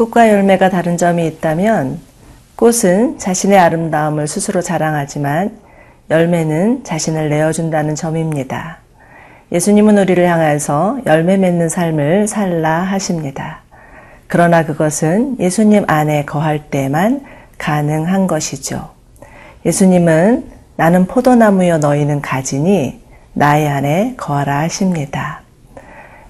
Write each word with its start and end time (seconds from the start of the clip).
꽃과 0.00 0.30
열매가 0.30 0.70
다른 0.70 0.96
점이 0.96 1.26
있다면 1.26 1.98
꽃은 2.56 3.18
자신의 3.18 3.58
아름다움을 3.58 4.28
스스로 4.28 4.62
자랑하지만 4.62 5.58
열매는 6.08 6.84
자신을 6.84 7.28
내어준다는 7.28 7.96
점입니다. 7.96 8.78
예수님은 9.52 9.98
우리를 9.98 10.26
향해서 10.26 11.00
열매 11.04 11.36
맺는 11.36 11.68
삶을 11.68 12.28
살라 12.28 12.80
하십니다. 12.80 13.60
그러나 14.26 14.64
그것은 14.64 15.38
예수님 15.38 15.84
안에 15.86 16.24
거할 16.24 16.70
때만 16.70 17.22
가능한 17.58 18.26
것이죠. 18.26 18.88
예수님은 19.66 20.46
나는 20.76 21.06
포도나무여 21.08 21.76
너희는 21.76 22.22
가지니 22.22 23.02
나의 23.34 23.68
안에 23.68 24.14
거하라 24.16 24.60
하십니다. 24.60 25.42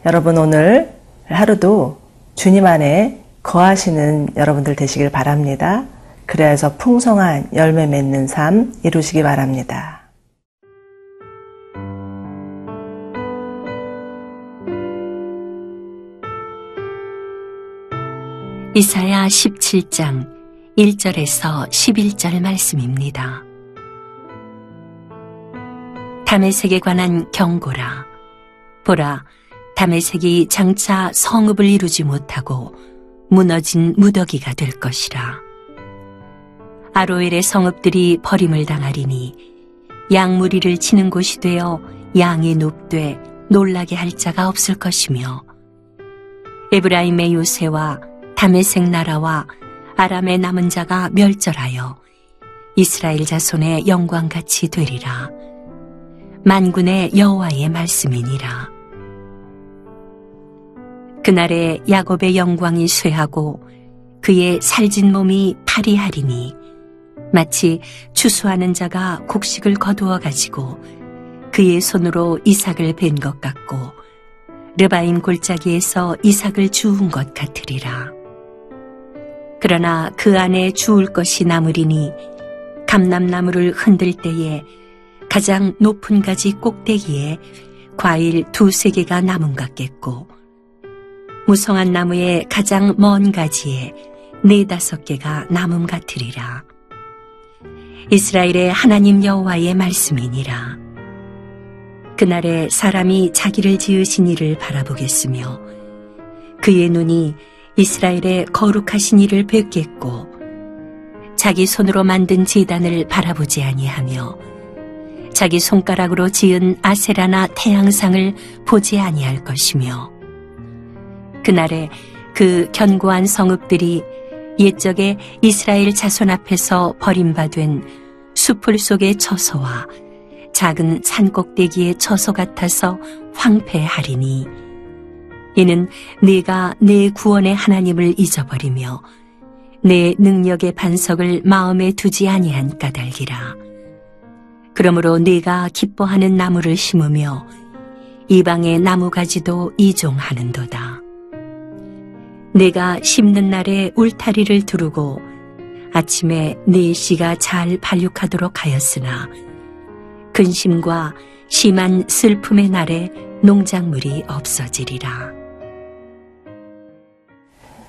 여러분 0.04 0.38
오늘 0.38 0.90
하루도 1.28 1.98
주님 2.34 2.66
안에 2.66 3.19
거하시는 3.42 4.30
여러분들 4.36 4.76
되시길 4.76 5.10
바랍니다. 5.10 5.84
그래서 6.26 6.76
풍성한 6.76 7.50
열매 7.54 7.86
맺는 7.86 8.26
삶 8.26 8.72
이루시기 8.84 9.22
바랍니다. 9.22 10.00
이사야 18.72 19.26
17장 19.26 20.28
1절에서 20.78 21.68
11절 21.68 22.40
말씀입니다. 22.40 23.42
다메색에 26.24 26.78
관한 26.78 27.28
경고라. 27.32 28.06
보라, 28.84 29.24
다메색이 29.74 30.46
장차 30.48 31.10
성읍을 31.12 31.64
이루지 31.64 32.04
못하고 32.04 32.72
무너진 33.30 33.94
무더기가 33.96 34.54
될 34.54 34.70
것이라. 34.70 35.40
아로엘의 36.92 37.42
성읍들이 37.42 38.18
버림을 38.22 38.66
당하리니 38.66 39.34
양무리를 40.12 40.76
치는 40.78 41.08
곳이 41.08 41.38
되어 41.38 41.80
양이 42.18 42.56
높되 42.56 43.18
놀라게 43.48 43.94
할 43.94 44.10
자가 44.10 44.48
없을 44.48 44.74
것이며 44.74 45.44
에브라임의 46.72 47.34
요새와 47.34 48.00
다메색 48.36 48.90
나라와 48.90 49.46
아람의 49.96 50.38
남은 50.38 50.68
자가 50.68 51.10
멸절하여 51.12 51.96
이스라엘 52.74 53.24
자손의 53.24 53.86
영광같이 53.86 54.68
되리라. 54.68 55.30
만군의 56.44 57.12
여호와의 57.16 57.68
말씀이니라. 57.68 58.79
그날에 61.24 61.78
야곱의 61.88 62.36
영광이 62.36 62.88
쇠하고 62.88 63.62
그의 64.22 64.60
살진 64.62 65.12
몸이 65.12 65.56
파리하리니 65.66 66.54
마치 67.32 67.80
추수하는 68.14 68.74
자가 68.74 69.20
곡식을 69.28 69.74
거두어 69.74 70.18
가지고 70.18 70.78
그의 71.52 71.80
손으로 71.80 72.38
이삭을 72.44 72.94
벤 72.96 73.14
것 73.16 73.40
같고 73.40 73.76
르바임 74.78 75.20
골짜기에서 75.20 76.16
이삭을 76.22 76.70
주운 76.70 77.10
것 77.10 77.34
같으리라. 77.34 78.12
그러나 79.60 80.10
그 80.16 80.38
안에 80.38 80.70
주울 80.70 81.06
것이 81.12 81.44
남으리니 81.44 82.12
감람나무를 82.86 83.72
흔들 83.72 84.12
때에 84.14 84.64
가장 85.28 85.74
높은 85.78 86.22
가지 86.22 86.52
꼭대기에 86.52 87.38
과일 87.96 88.44
두세 88.52 88.90
개가 88.90 89.20
남은 89.20 89.54
같겠고 89.54 90.39
무성한 91.50 91.92
나무의 91.92 92.46
가장 92.48 92.94
먼 92.96 93.32
가지에 93.32 93.92
네다섯 94.44 95.04
개가 95.04 95.46
남음 95.50 95.84
같으리라. 95.84 96.62
이스라엘의 98.08 98.70
하나님 98.70 99.24
여호와의 99.24 99.74
말씀이니라. 99.74 100.78
그날에 102.16 102.68
사람이 102.70 103.32
자기를 103.32 103.80
지으신 103.80 104.28
이를 104.28 104.58
바라보겠으며 104.58 105.60
그의 106.62 106.88
눈이 106.88 107.34
이스라엘의 107.74 108.46
거룩하신 108.52 109.18
이를 109.18 109.44
뵙겠고 109.48 110.28
자기 111.34 111.66
손으로 111.66 112.04
만든 112.04 112.44
제단을 112.44 113.08
바라보지 113.08 113.64
아니하며 113.64 114.38
자기 115.34 115.58
손가락으로 115.58 116.28
지은 116.28 116.76
아세라나 116.82 117.48
태양상을 117.56 118.36
보지 118.66 119.00
아니할 119.00 119.42
것이며 119.42 120.19
그날에 121.44 121.88
그 122.34 122.68
견고한 122.72 123.26
성읍들이 123.26 124.02
옛적에 124.58 125.16
이스라엘 125.42 125.94
자손 125.94 126.30
앞에서 126.30 126.94
버림받은 127.00 127.84
수풀 128.34 128.78
속의 128.78 129.16
처소와 129.16 129.86
작은 130.52 131.00
산 131.04 131.32
꼭대기의 131.32 131.96
처소 131.96 132.32
같아서 132.32 132.98
황폐하리니 133.34 134.46
이는 135.56 135.88
네가 136.22 136.74
내 136.78 137.10
구원의 137.10 137.54
하나님을 137.54 138.14
잊어버리며 138.18 139.02
내 139.82 140.14
능력의 140.18 140.72
반석을 140.72 141.42
마음에 141.44 141.92
두지 141.92 142.28
아니한 142.28 142.78
까닭이라. 142.78 143.56
그러므로 144.74 145.18
네가 145.18 145.70
기뻐하는 145.72 146.36
나무를 146.36 146.76
심으며 146.76 147.46
이방의 148.28 148.80
나무가지도 148.80 149.72
이종하는도다. 149.76 150.99
내가 152.52 152.98
심는 153.00 153.48
날에 153.48 153.92
울타리를 153.94 154.66
두르고 154.66 155.20
아침에 155.94 156.56
네 156.66 156.92
씨가 156.92 157.36
잘 157.36 157.78
발육하도록 157.80 158.64
하였으나 158.64 159.28
근심과 160.32 161.14
심한 161.48 162.04
슬픔의 162.08 162.70
날에 162.70 163.10
농작물이 163.42 164.24
없어지리라. 164.26 165.32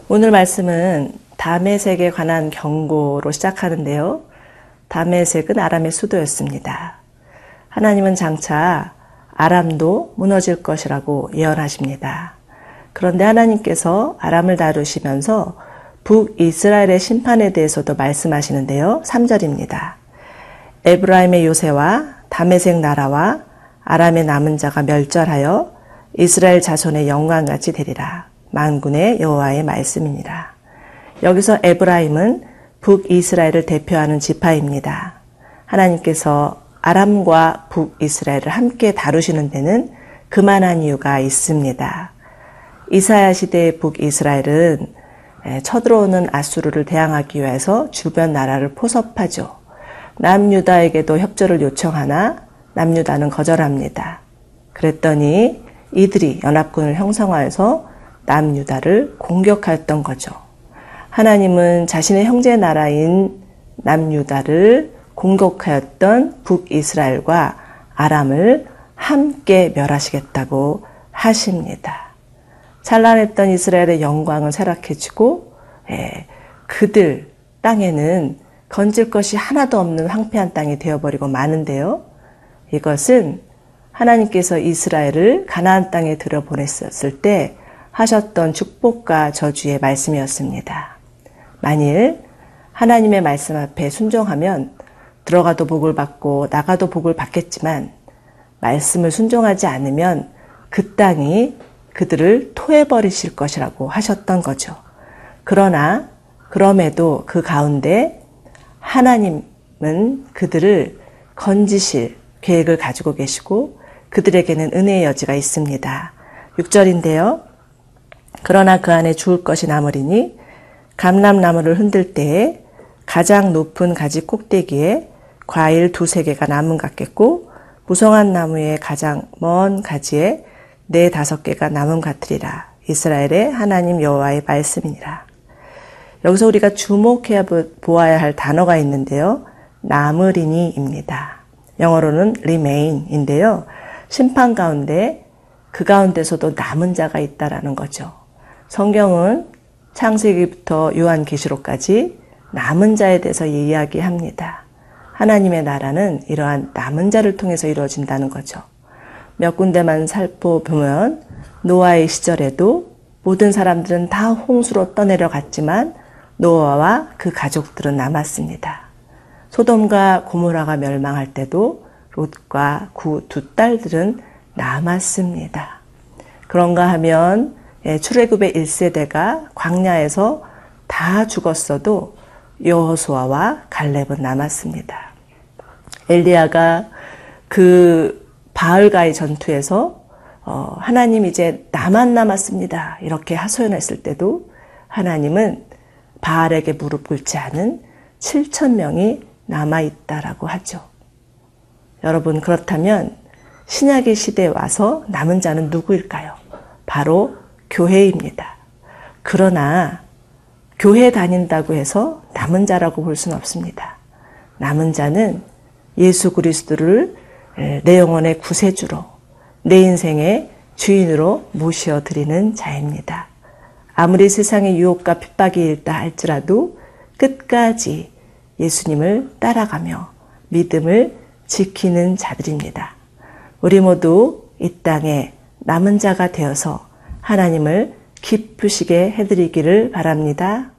오늘 0.07 0.29
말씀은 0.29 1.13
다메색에 1.38 2.11
관한 2.11 2.50
경고로 2.51 3.31
시작하는데요. 3.31 4.23
다메색은 4.89 5.57
아람의 5.57 5.91
수도였습니다. 5.91 7.00
하나님은 7.69 8.16
장차 8.16 8.94
아람도 9.33 10.13
무너질 10.17 10.61
것이라고 10.61 11.31
예언하십니다. 11.33 12.41
그런데 12.94 13.24
하나님께서 13.24 14.18
아람을 14.19 14.57
다루시면서 14.57 15.57
북이스라엘의 16.03 17.00
심판에 17.00 17.53
대해서도 17.53 17.96
말씀하시는데요. 17.96 19.03
3절입니다. 19.06 19.94
에브라임의 20.85 21.46
요새와 21.46 22.22
다메색 22.30 22.80
나라와 22.80 23.41
아람의 23.84 24.25
남은 24.25 24.57
자가 24.57 24.84
멸절하여 24.84 25.74
이스라엘 26.18 26.62
자손의 26.62 27.07
영광같이 27.07 27.72
되리라. 27.72 28.28
만군의 28.51 29.22
여호와의 29.22 29.63
말씀이니라. 29.63 30.51
여기서 31.24 31.59
에브라임은 31.63 32.44
북이스라엘을 32.81 33.66
대표하는 33.66 34.19
지파입니다. 34.19 35.22
하나님께서 35.66 36.62
아람과 36.81 37.68
북이스라엘을 37.69 38.50
함께 38.50 38.94
다루시는 38.94 39.51
데는 39.51 39.91
그만한 40.30 40.81
이유가 40.81 41.19
있습니다. 41.19 42.12
이사야 42.91 43.31
시대의 43.31 43.79
북이스라엘은 43.79 44.85
쳐들어오는 45.63 46.27
아수르를 46.33 46.83
대항하기 46.83 47.39
위해서 47.39 47.89
주변 47.89 48.33
나라를 48.33 48.75
포섭하죠. 48.75 49.60
남유다에게도 50.19 51.18
협조를 51.18 51.62
요청하나 51.62 52.48
남유다는 52.74 53.30
거절합니다. 53.30 54.19
그랬더니 54.74 55.63
이들이 55.94 56.42
연합군을 56.44 56.95
형성하여서 56.95 57.89
남유다를 58.25 59.15
공격하였던 59.18 60.04
거죠. 60.04 60.33
하나님은 61.10 61.88
자신의 61.88 62.25
형제 62.25 62.57
나라인 62.57 63.42
남유다를 63.77 64.94
공격하였던 65.15 66.44
북이스라엘과 66.44 67.57
아람을 67.95 68.65
함께 68.95 69.71
멸하시겠다고 69.74 70.86
하십니다. 71.12 72.00
찬란했던 72.83 73.50
이스라엘의 73.50 74.01
영광은 74.01 74.51
쇠락해지고 74.51 75.54
예, 75.92 76.28
그들 76.68 77.31
땅에는 77.62 78.39
건질 78.69 79.10
것이 79.10 79.36
하나도 79.36 79.80
없는 79.80 80.07
황폐한 80.07 80.54
땅이 80.54 80.80
되어버리고 80.80 81.28
마는데요. 81.28 82.06
이것은 82.72 83.42
하나님께서 83.92 84.57
이스라엘을 84.57 85.45
가나안 85.45 85.92
땅에 85.92 86.18
들여보냈었을 86.18 87.22
때 87.22 87.57
하셨던 87.92 88.54
축복과 88.54 89.31
저주의 89.31 89.77
말씀이었습니다. 89.80 90.98
만일 91.60 92.24
하나님의 92.72 93.22
말씀 93.22 93.57
앞에 93.57 93.89
순종하면 93.89 94.72
들어가도 95.25 95.68
복을 95.68 95.94
받고 95.94 96.48
나가도 96.50 96.89
복을 96.89 97.13
받겠지만 97.16 97.92
말씀을 98.62 99.12
순종하지 99.12 99.68
않으면 99.68 100.30
그 100.69 100.95
땅이 100.95 101.57
그들을 101.93 102.51
토해버리실 102.55 103.35
것이라고 103.35 103.89
하셨던 103.89 104.41
거죠. 104.41 104.75
그러나 105.43 106.09
그럼에도 106.49 107.23
그 107.25 107.41
가운데 107.41 108.21
하나님은 108.79 110.25
그들을 110.33 110.99
건지실 111.35 112.17
계획을 112.41 112.77
가지고 112.77 113.15
계시고 113.15 113.79
그들에게는 114.09 114.71
은혜의 114.73 115.05
여지가 115.05 115.33
있습니다. 115.33 116.13
6절인데요. 116.57 117.43
그러나 118.43 118.81
그 118.81 118.91
안에 118.93 119.13
죽을 119.13 119.43
것이 119.43 119.67
남으리니 119.67 120.38
감람나무를 120.97 121.79
흔들 121.79 122.13
때에 122.13 122.63
가장 123.05 123.53
높은 123.53 123.93
가지 123.93 124.25
꼭대기에 124.25 125.09
과일 125.47 125.91
두세 125.91 126.23
개가 126.23 126.47
남은 126.47 126.77
같겠고 126.77 127.51
무성한 127.88 128.33
나무의 128.33 128.77
가장 128.79 129.23
먼 129.39 129.81
가지에 129.81 130.45
네 130.91 131.09
다섯 131.09 131.41
개가 131.41 131.69
남은 131.69 132.01
같으리라. 132.01 132.69
이스라엘의 132.89 133.49
하나님 133.53 134.01
여호와의 134.01 134.43
말씀이니라. 134.45 135.25
여기서 136.25 136.47
우리가 136.47 136.71
주목해야 136.71 137.45
보아야 137.79 138.19
할 138.19 138.35
단어가 138.35 138.75
있는데요. 138.75 139.45
나무리니입니다. 139.79 141.43
영어로는 141.79 142.35
remain인데요. 142.41 143.65
심판 144.09 144.53
가운데 144.53 145.25
그 145.71 145.85
가운데서도 145.85 146.55
남은 146.57 146.93
자가 146.93 147.19
있다라는 147.19 147.75
거죠. 147.75 148.11
성경은 148.67 149.47
창세기부터 149.93 150.91
요한계시록까지 150.97 152.19
남은 152.51 152.97
자에 152.97 153.21
대해서 153.21 153.45
이야기합니다. 153.45 154.65
하나님의 155.13 155.63
나라는 155.63 156.23
이러한 156.27 156.71
남은 156.73 157.11
자를 157.11 157.38
통해서 157.38 157.67
이루어진다는 157.67 158.29
거죠. 158.29 158.61
몇 159.38 159.57
군데만 159.57 160.07
살펴보면 160.07 161.24
노아의 161.62 162.07
시절에도 162.07 162.92
모든 163.24 163.51
사람들은 163.51 164.10
다 164.10 164.31
홍수로 164.31 164.94
떠내려 164.95 165.30
갔지만 165.30 165.94
노아와 166.38 167.10
그 167.18 167.31
가족들은 167.31 167.95
남았습니다. 167.98 168.81
소돔과 169.50 170.24
고모라가 170.25 170.78
멸망할 170.78 171.33
때도 171.33 171.86
롯과 172.12 172.89
구 172.94 173.22
두 173.30 173.54
딸들은 173.56 174.19
남았습니다. 174.56 175.80
그런가 176.48 176.89
하면 176.94 177.56
예, 177.86 177.98
출애굽의 177.98 178.54
1세대가 178.54 179.48
광야에서 179.56 180.44
다 180.88 181.25
죽었어도 181.25 182.16
여호수아와 182.63 183.63
갈렙은 183.69 184.22
남았습니다. 184.22 185.12
엘리야가 186.10 186.86
그 187.48 188.20
바알가의 188.62 189.16
전투에서 189.16 190.04
어, 190.46 190.75
하나님 190.80 191.25
이제 191.25 191.68
나만 191.72 192.13
남았습니다. 192.13 193.00
이렇게 193.02 193.34
하소연했을 193.34 194.04
때도 194.04 194.52
하나님은 194.88 195.66
바알에게 196.22 196.74
무릎 196.74 197.08
꿇지 197.08 197.40
않은 197.40 197.81
7천 198.19 198.75
명이 198.75 199.24
남아 199.48 199.81
있다라고 199.81 200.46
하죠. 200.46 200.80
여러분 202.04 202.40
그렇다면 202.40 203.16
신약의 203.66 204.13
시대에 204.13 204.46
와서 204.46 205.06
남은 205.08 205.42
자는 205.42 205.72
누구일까요? 205.72 206.36
바로 206.86 207.38
교회입니다. 207.72 208.58
그러나 209.24 210.02
교회 210.78 211.10
다닌다고 211.10 211.74
해서 211.74 212.22
남은 212.36 212.68
자라고 212.68 213.04
볼 213.04 213.16
수는 213.16 213.36
없습니다. 213.38 213.98
남은 214.60 214.94
자는 214.94 215.42
예수 215.98 216.31
그리스도를 216.31 217.20
내 217.84 218.00
영혼의 218.00 218.40
구세주로 218.40 219.04
내 219.63 219.80
인생의 219.81 220.50
주인으로 220.75 221.50
모셔 221.52 222.04
드리는 222.04 222.56
자입니다. 222.56 223.28
아무리 223.94 224.30
세상의 224.30 224.80
유혹과 224.80 225.19
핍박이 225.19 225.72
있다 225.72 225.94
할지라도 225.94 226.80
끝까지 227.18 228.12
예수님을 228.60 229.36
따라가며 229.40 230.10
믿음을 230.50 231.18
지키는 231.46 232.18
자들입니다. 232.18 232.96
우리 233.62 233.80
모두 233.80 234.46
이 234.60 234.74
땅에 234.81 235.34
남은 235.60 236.00
자가 236.00 236.31
되어서 236.31 236.88
하나님을 237.22 237.94
기쁘시게 238.22 239.12
해드리기를 239.12 239.92
바랍니다. 239.92 240.72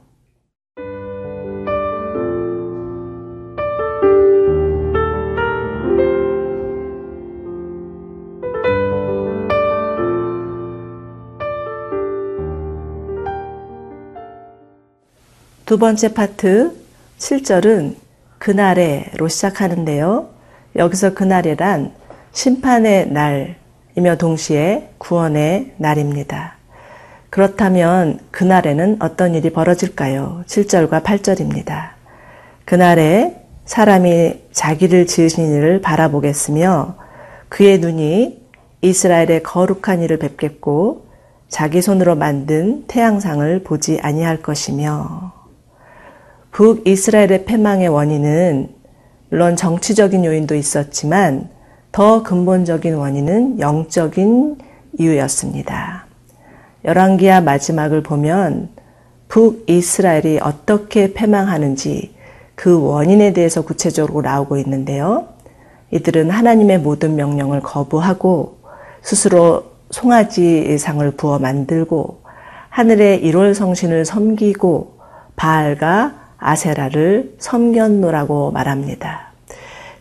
두 15.73 15.79
번째 15.79 16.13
파트 16.13 16.71
7절은 17.17 17.95
그날에로 18.37 19.27
시작하는데요. 19.27 20.29
여기서 20.75 21.15
그날이란 21.15 21.93
심판의 22.31 23.09
날이며 23.11 24.17
동시에 24.19 24.91
구원의 24.99 25.73
날입니다. 25.77 26.57
그렇다면 27.31 28.19
그날에는 28.29 28.97
어떤 28.99 29.33
일이 29.33 29.49
벌어질까요? 29.49 30.43
7절과 30.45 31.01
8절입니다. 31.01 31.93
그날에 32.65 33.43
사람이 33.65 34.43
자기를 34.51 35.07
지으신 35.07 35.55
일을 35.55 35.81
바라보겠으며 35.81 36.97
그의 37.49 37.79
눈이 37.79 38.43
이스라엘의 38.83 39.41
거룩한 39.41 40.03
일을 40.03 40.19
뵙겠고 40.19 41.07
자기 41.49 41.81
손으로 41.81 42.13
만든 42.13 42.85
태양상을 42.85 43.63
보지 43.63 43.99
아니할 44.03 44.43
것이며 44.43 45.32
북이스라엘의 46.53 47.45
패망의 47.45 47.89
원인은 47.89 48.69
물론 49.29 49.55
정치적인 49.55 50.23
요인도 50.23 50.55
있었지만 50.55 51.49
더 51.91 52.21
근본적인 52.21 52.95
원인은 52.95 53.59
영적인 53.59 54.57
이유였습니다. 54.99 56.05
열왕기야 56.85 57.41
마지막을 57.41 58.03
보면 58.03 58.69
북이스라엘이 59.29 60.39
어떻게 60.43 61.13
패망하는지 61.13 62.13
그 62.53 62.79
원인에 62.79 63.33
대해서 63.33 63.63
구체적으로 63.63 64.21
나오고 64.21 64.57
있는데요. 64.57 65.29
이들은 65.89 66.29
하나님의 66.29 66.79
모든 66.79 67.15
명령을 67.15 67.61
거부하고 67.61 68.59
스스로 69.01 69.71
송아지 69.89 70.77
상을 70.77 71.09
부어 71.11 71.39
만들고 71.39 72.21
하늘의 72.69 73.23
1월 73.23 73.55
성신을 73.55 74.05
섬기고 74.05 74.93
바알과 75.35 76.22
아세라를 76.43 77.35
섬겼노라고 77.39 78.51
말합니다. 78.51 79.31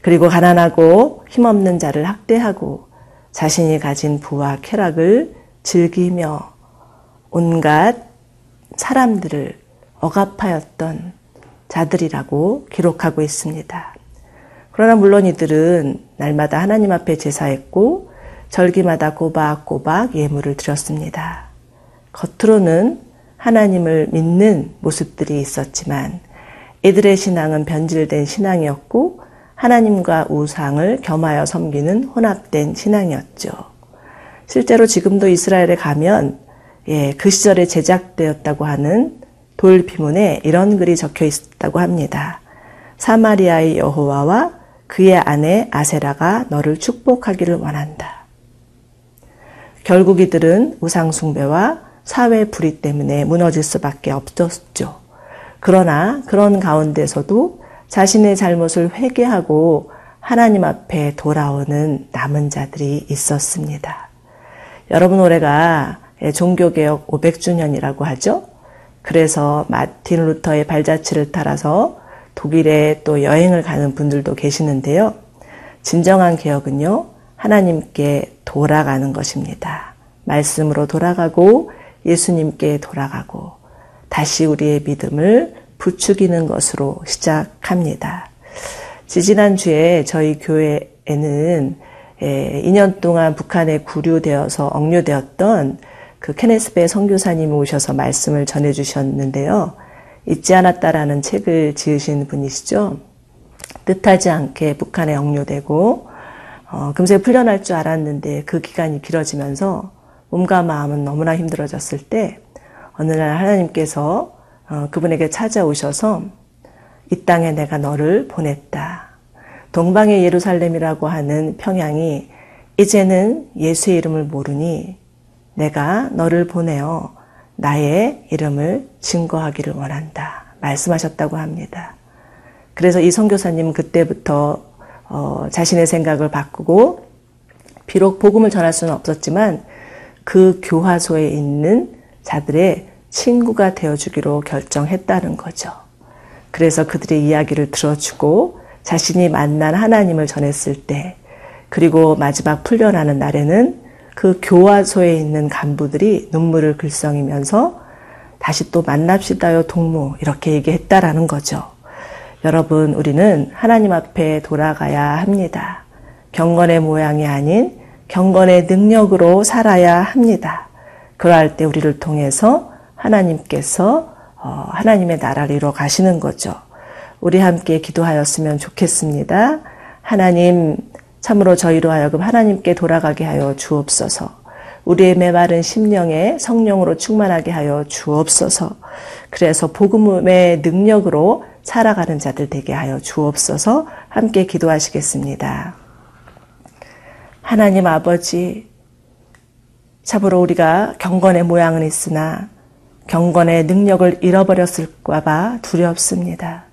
그리고 0.00 0.28
가난하고 0.28 1.24
힘없는 1.28 1.78
자를 1.78 2.04
학대하고 2.04 2.88
자신이 3.30 3.78
가진 3.78 4.20
부와 4.20 4.58
쾌락을 4.60 5.34
즐기며 5.62 6.52
온갖 7.30 7.96
사람들을 8.76 9.58
억압하였던 10.00 11.12
자들이라고 11.68 12.66
기록하고 12.70 13.22
있습니다. 13.22 13.94
그러나 14.72 14.96
물론 14.96 15.26
이들은 15.26 16.00
날마다 16.16 16.60
하나님 16.60 16.92
앞에 16.92 17.16
제사했고 17.16 18.10
절기마다 18.48 19.14
꼬박꼬박 19.14 20.14
예물을 20.14 20.56
드렸습니다. 20.56 21.46
겉으로는 22.12 23.00
하나님을 23.36 24.08
믿는 24.12 24.74
모습들이 24.80 25.40
있었지만 25.40 26.20
이들의 26.82 27.16
신앙은 27.16 27.64
변질된 27.64 28.24
신앙이었고 28.26 29.20
하나님과 29.54 30.26
우상을 30.28 30.98
겸하여 31.02 31.46
섬기는 31.46 32.04
혼합된 32.04 32.74
신앙이었죠. 32.74 33.50
실제로 34.46 34.86
지금도 34.86 35.28
이스라엘에 35.28 35.76
가면 35.76 36.38
예, 36.88 37.12
그 37.12 37.30
시절에 37.30 37.66
제작되었다고 37.66 38.64
하는 38.64 39.20
돌 39.56 39.86
비문에 39.86 40.40
이런 40.42 40.76
글이 40.78 40.96
적혀 40.96 41.24
있다고 41.24 41.78
합니다. 41.78 42.40
사마리아의 42.98 43.78
여호와와 43.78 44.52
그의 44.88 45.16
아내 45.16 45.68
아세라가 45.70 46.46
너를 46.48 46.78
축복하기를 46.78 47.54
원한다. 47.56 48.26
결국 49.84 50.20
이들은 50.20 50.78
우상숭배와 50.80 51.80
사회 52.04 52.44
불의 52.46 52.78
때문에 52.78 53.24
무너질 53.24 53.62
수밖에 53.62 54.10
없었죠. 54.10 55.01
그러나 55.64 56.22
그런 56.26 56.58
가운데서도 56.58 57.60
자신의 57.86 58.34
잘못을 58.34 58.92
회개하고 58.96 59.92
하나님 60.18 60.64
앞에 60.64 61.14
돌아오는 61.14 62.08
남은 62.10 62.50
자들이 62.50 63.06
있었습니다. 63.08 64.08
여러분 64.90 65.20
올해가 65.20 66.00
종교개혁 66.34 67.06
500주년이라고 67.06 68.00
하죠. 68.00 68.48
그래서 69.02 69.64
마틴 69.68 70.26
루터의 70.26 70.66
발자취를 70.66 71.30
따라서 71.30 72.00
독일에 72.34 73.02
또 73.04 73.22
여행을 73.22 73.62
가는 73.62 73.94
분들도 73.94 74.34
계시는데요. 74.34 75.14
진정한 75.82 76.36
개혁은요, 76.36 77.06
하나님께 77.36 78.38
돌아가는 78.44 79.12
것입니다. 79.12 79.94
말씀으로 80.24 80.88
돌아가고 80.88 81.70
예수님께 82.04 82.78
돌아가고 82.78 83.61
다시 84.12 84.44
우리의 84.44 84.82
믿음을 84.84 85.54
부추기는 85.78 86.46
것으로 86.46 86.98
시작합니다. 87.06 88.28
지지난주에 89.06 90.04
저희 90.04 90.38
교회에는 90.38 91.76
2년 92.20 93.00
동안 93.00 93.34
북한에 93.34 93.78
구류되어서 93.78 94.66
억류되었던 94.68 95.78
그 96.18 96.34
케네스베 96.34 96.88
선교사님이 96.88 97.52
오셔서 97.52 97.94
말씀을 97.94 98.44
전해 98.44 98.72
주셨는데요. 98.72 99.76
잊지 100.26 100.54
않았다라는 100.54 101.22
책을 101.22 101.74
지으신 101.74 102.26
분이시죠. 102.26 102.98
뜻하지 103.86 104.28
않게 104.28 104.76
북한에 104.76 105.16
억류되고 105.16 106.08
어, 106.70 106.92
금세 106.94 107.16
풀려날 107.16 107.64
줄 107.64 107.76
알았는데 107.76 108.44
그 108.44 108.60
기간이 108.60 109.00
길어지면서 109.00 109.90
몸과 110.28 110.62
마음은 110.62 111.02
너무나 111.02 111.34
힘들어졌을 111.34 111.98
때 111.98 112.41
어느 112.98 113.12
날 113.12 113.38
하나님께서 113.38 114.36
어, 114.68 114.88
그분에게 114.90 115.30
찾아오셔서 115.30 116.22
이 117.10 117.24
땅에 117.24 117.52
내가 117.52 117.78
너를 117.78 118.28
보냈다. 118.28 119.10
동방의 119.72 120.24
예루살렘이라고 120.24 121.08
하는 121.08 121.56
평양이 121.56 122.30
이제는 122.78 123.50
예수의 123.56 123.98
이름을 123.98 124.24
모르니 124.24 124.96
내가 125.54 126.08
너를 126.12 126.46
보내어 126.46 127.14
나의 127.56 128.26
이름을 128.30 128.88
증거하기를 129.00 129.74
원한다. 129.74 130.44
말씀하셨다고 130.60 131.36
합니다. 131.36 131.96
그래서 132.74 133.00
이 133.00 133.10
선교사님은 133.10 133.72
그때부터 133.72 134.62
어, 135.08 135.48
자신의 135.50 135.86
생각을 135.86 136.30
바꾸고 136.30 137.06
비록 137.86 138.18
복음을 138.18 138.48
전할 138.48 138.72
수는 138.72 138.94
없었지만 138.94 139.62
그 140.24 140.60
교화소에 140.62 141.28
있는 141.28 142.01
자들의 142.22 142.88
친구가 143.10 143.74
되어주기로 143.74 144.40
결정했다는 144.40 145.36
거죠. 145.36 145.70
그래서 146.50 146.86
그들의 146.86 147.24
이야기를 147.24 147.70
들어주고 147.70 148.60
자신이 148.82 149.28
만난 149.28 149.74
하나님을 149.74 150.26
전했을 150.26 150.74
때 150.86 151.16
그리고 151.68 152.16
마지막 152.16 152.64
풀려나는 152.64 153.18
날에는 153.18 153.80
그 154.14 154.38
교화소에 154.42 155.14
있는 155.16 155.48
간부들이 155.48 156.28
눈물을 156.32 156.76
글썽이면서 156.76 157.80
다시 158.38 158.70
또 158.70 158.82
만납시다요 158.82 159.62
동무 159.64 160.16
이렇게 160.20 160.52
얘기했다라는 160.52 161.26
거죠. 161.26 161.62
여러분 162.44 162.94
우리는 162.94 163.50
하나님 163.54 163.92
앞에 163.92 164.42
돌아가야 164.42 165.18
합니다. 165.18 165.84
경건의 166.32 166.80
모양이 166.80 167.26
아닌 167.26 167.78
경건의 168.08 168.66
능력으로 168.66 169.44
살아야 169.44 170.02
합니다. 170.02 170.68
그러할 171.22 171.56
때 171.56 171.64
우리를 171.64 172.00
통해서 172.00 172.72
하나님께서 172.96 174.12
어, 174.34 174.66
하나님의 174.70 175.18
나라를 175.18 175.54
이루어 175.54 175.70
가시는 175.70 176.18
거죠. 176.18 176.52
우리 177.20 177.38
함께 177.38 177.80
기도하였으면 177.80 178.58
좋겠습니다. 178.58 179.60
하나님, 180.00 180.78
참으로 181.20 181.54
저희로 181.54 181.92
하여금 181.92 182.22
하나님께 182.22 182.74
돌아가게 182.74 183.24
하여 183.24 183.54
주옵소서. 183.54 184.30
우리의 184.84 185.16
메마른 185.16 185.62
심령에 185.62 186.38
성령으로 186.40 186.96
충만하게 186.96 187.52
하여 187.52 187.84
주옵소서. 187.86 188.74
그래서 189.30 189.68
복음의 189.68 190.62
능력으로 190.62 191.44
살아가는 191.62 192.18
자들 192.18 192.50
되게 192.50 192.72
하여 192.72 192.98
주옵소서. 192.98 193.86
함께 194.08 194.44
기도하시겠습니다. 194.46 195.76
하나님 197.42 197.86
아버지, 197.86 198.71
참으로 200.02 200.40
우리가 200.40 200.94
경건의 200.98 201.44
모양은 201.44 201.86
있으나 201.86 202.48
경건의 203.06 203.64
능력을 203.64 204.18
잃어버렸을까봐 204.22 205.58
두렵습니다. 205.62 206.64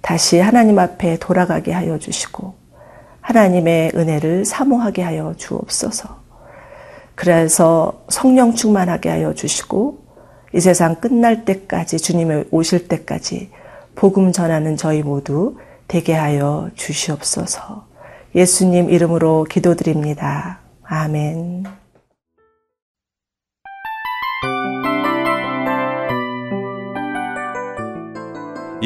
다시 0.00 0.38
하나님 0.38 0.78
앞에 0.78 1.18
돌아가게 1.18 1.72
하여 1.72 1.98
주시고 1.98 2.54
하나님의 3.20 3.92
은혜를 3.94 4.44
사모하게 4.44 5.02
하여 5.02 5.34
주옵소서. 5.36 6.18
그래서 7.14 8.04
성령 8.08 8.54
충만하게 8.54 9.08
하여 9.10 9.34
주시고 9.34 9.98
이 10.54 10.60
세상 10.60 10.94
끝날 10.96 11.44
때까지 11.44 11.98
주님의 11.98 12.46
오실 12.50 12.88
때까지 12.88 13.50
복음 13.94 14.32
전하는 14.32 14.76
저희 14.76 15.02
모두 15.02 15.58
되게 15.88 16.14
하여 16.14 16.70
주시옵소서. 16.74 17.86
예수님 18.34 18.88
이름으로 18.88 19.44
기도드립니다. 19.44 20.60
아멘. 20.84 21.77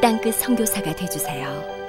땅끝 0.00 0.34
성교사가 0.36 0.94
되주세요 0.96 1.79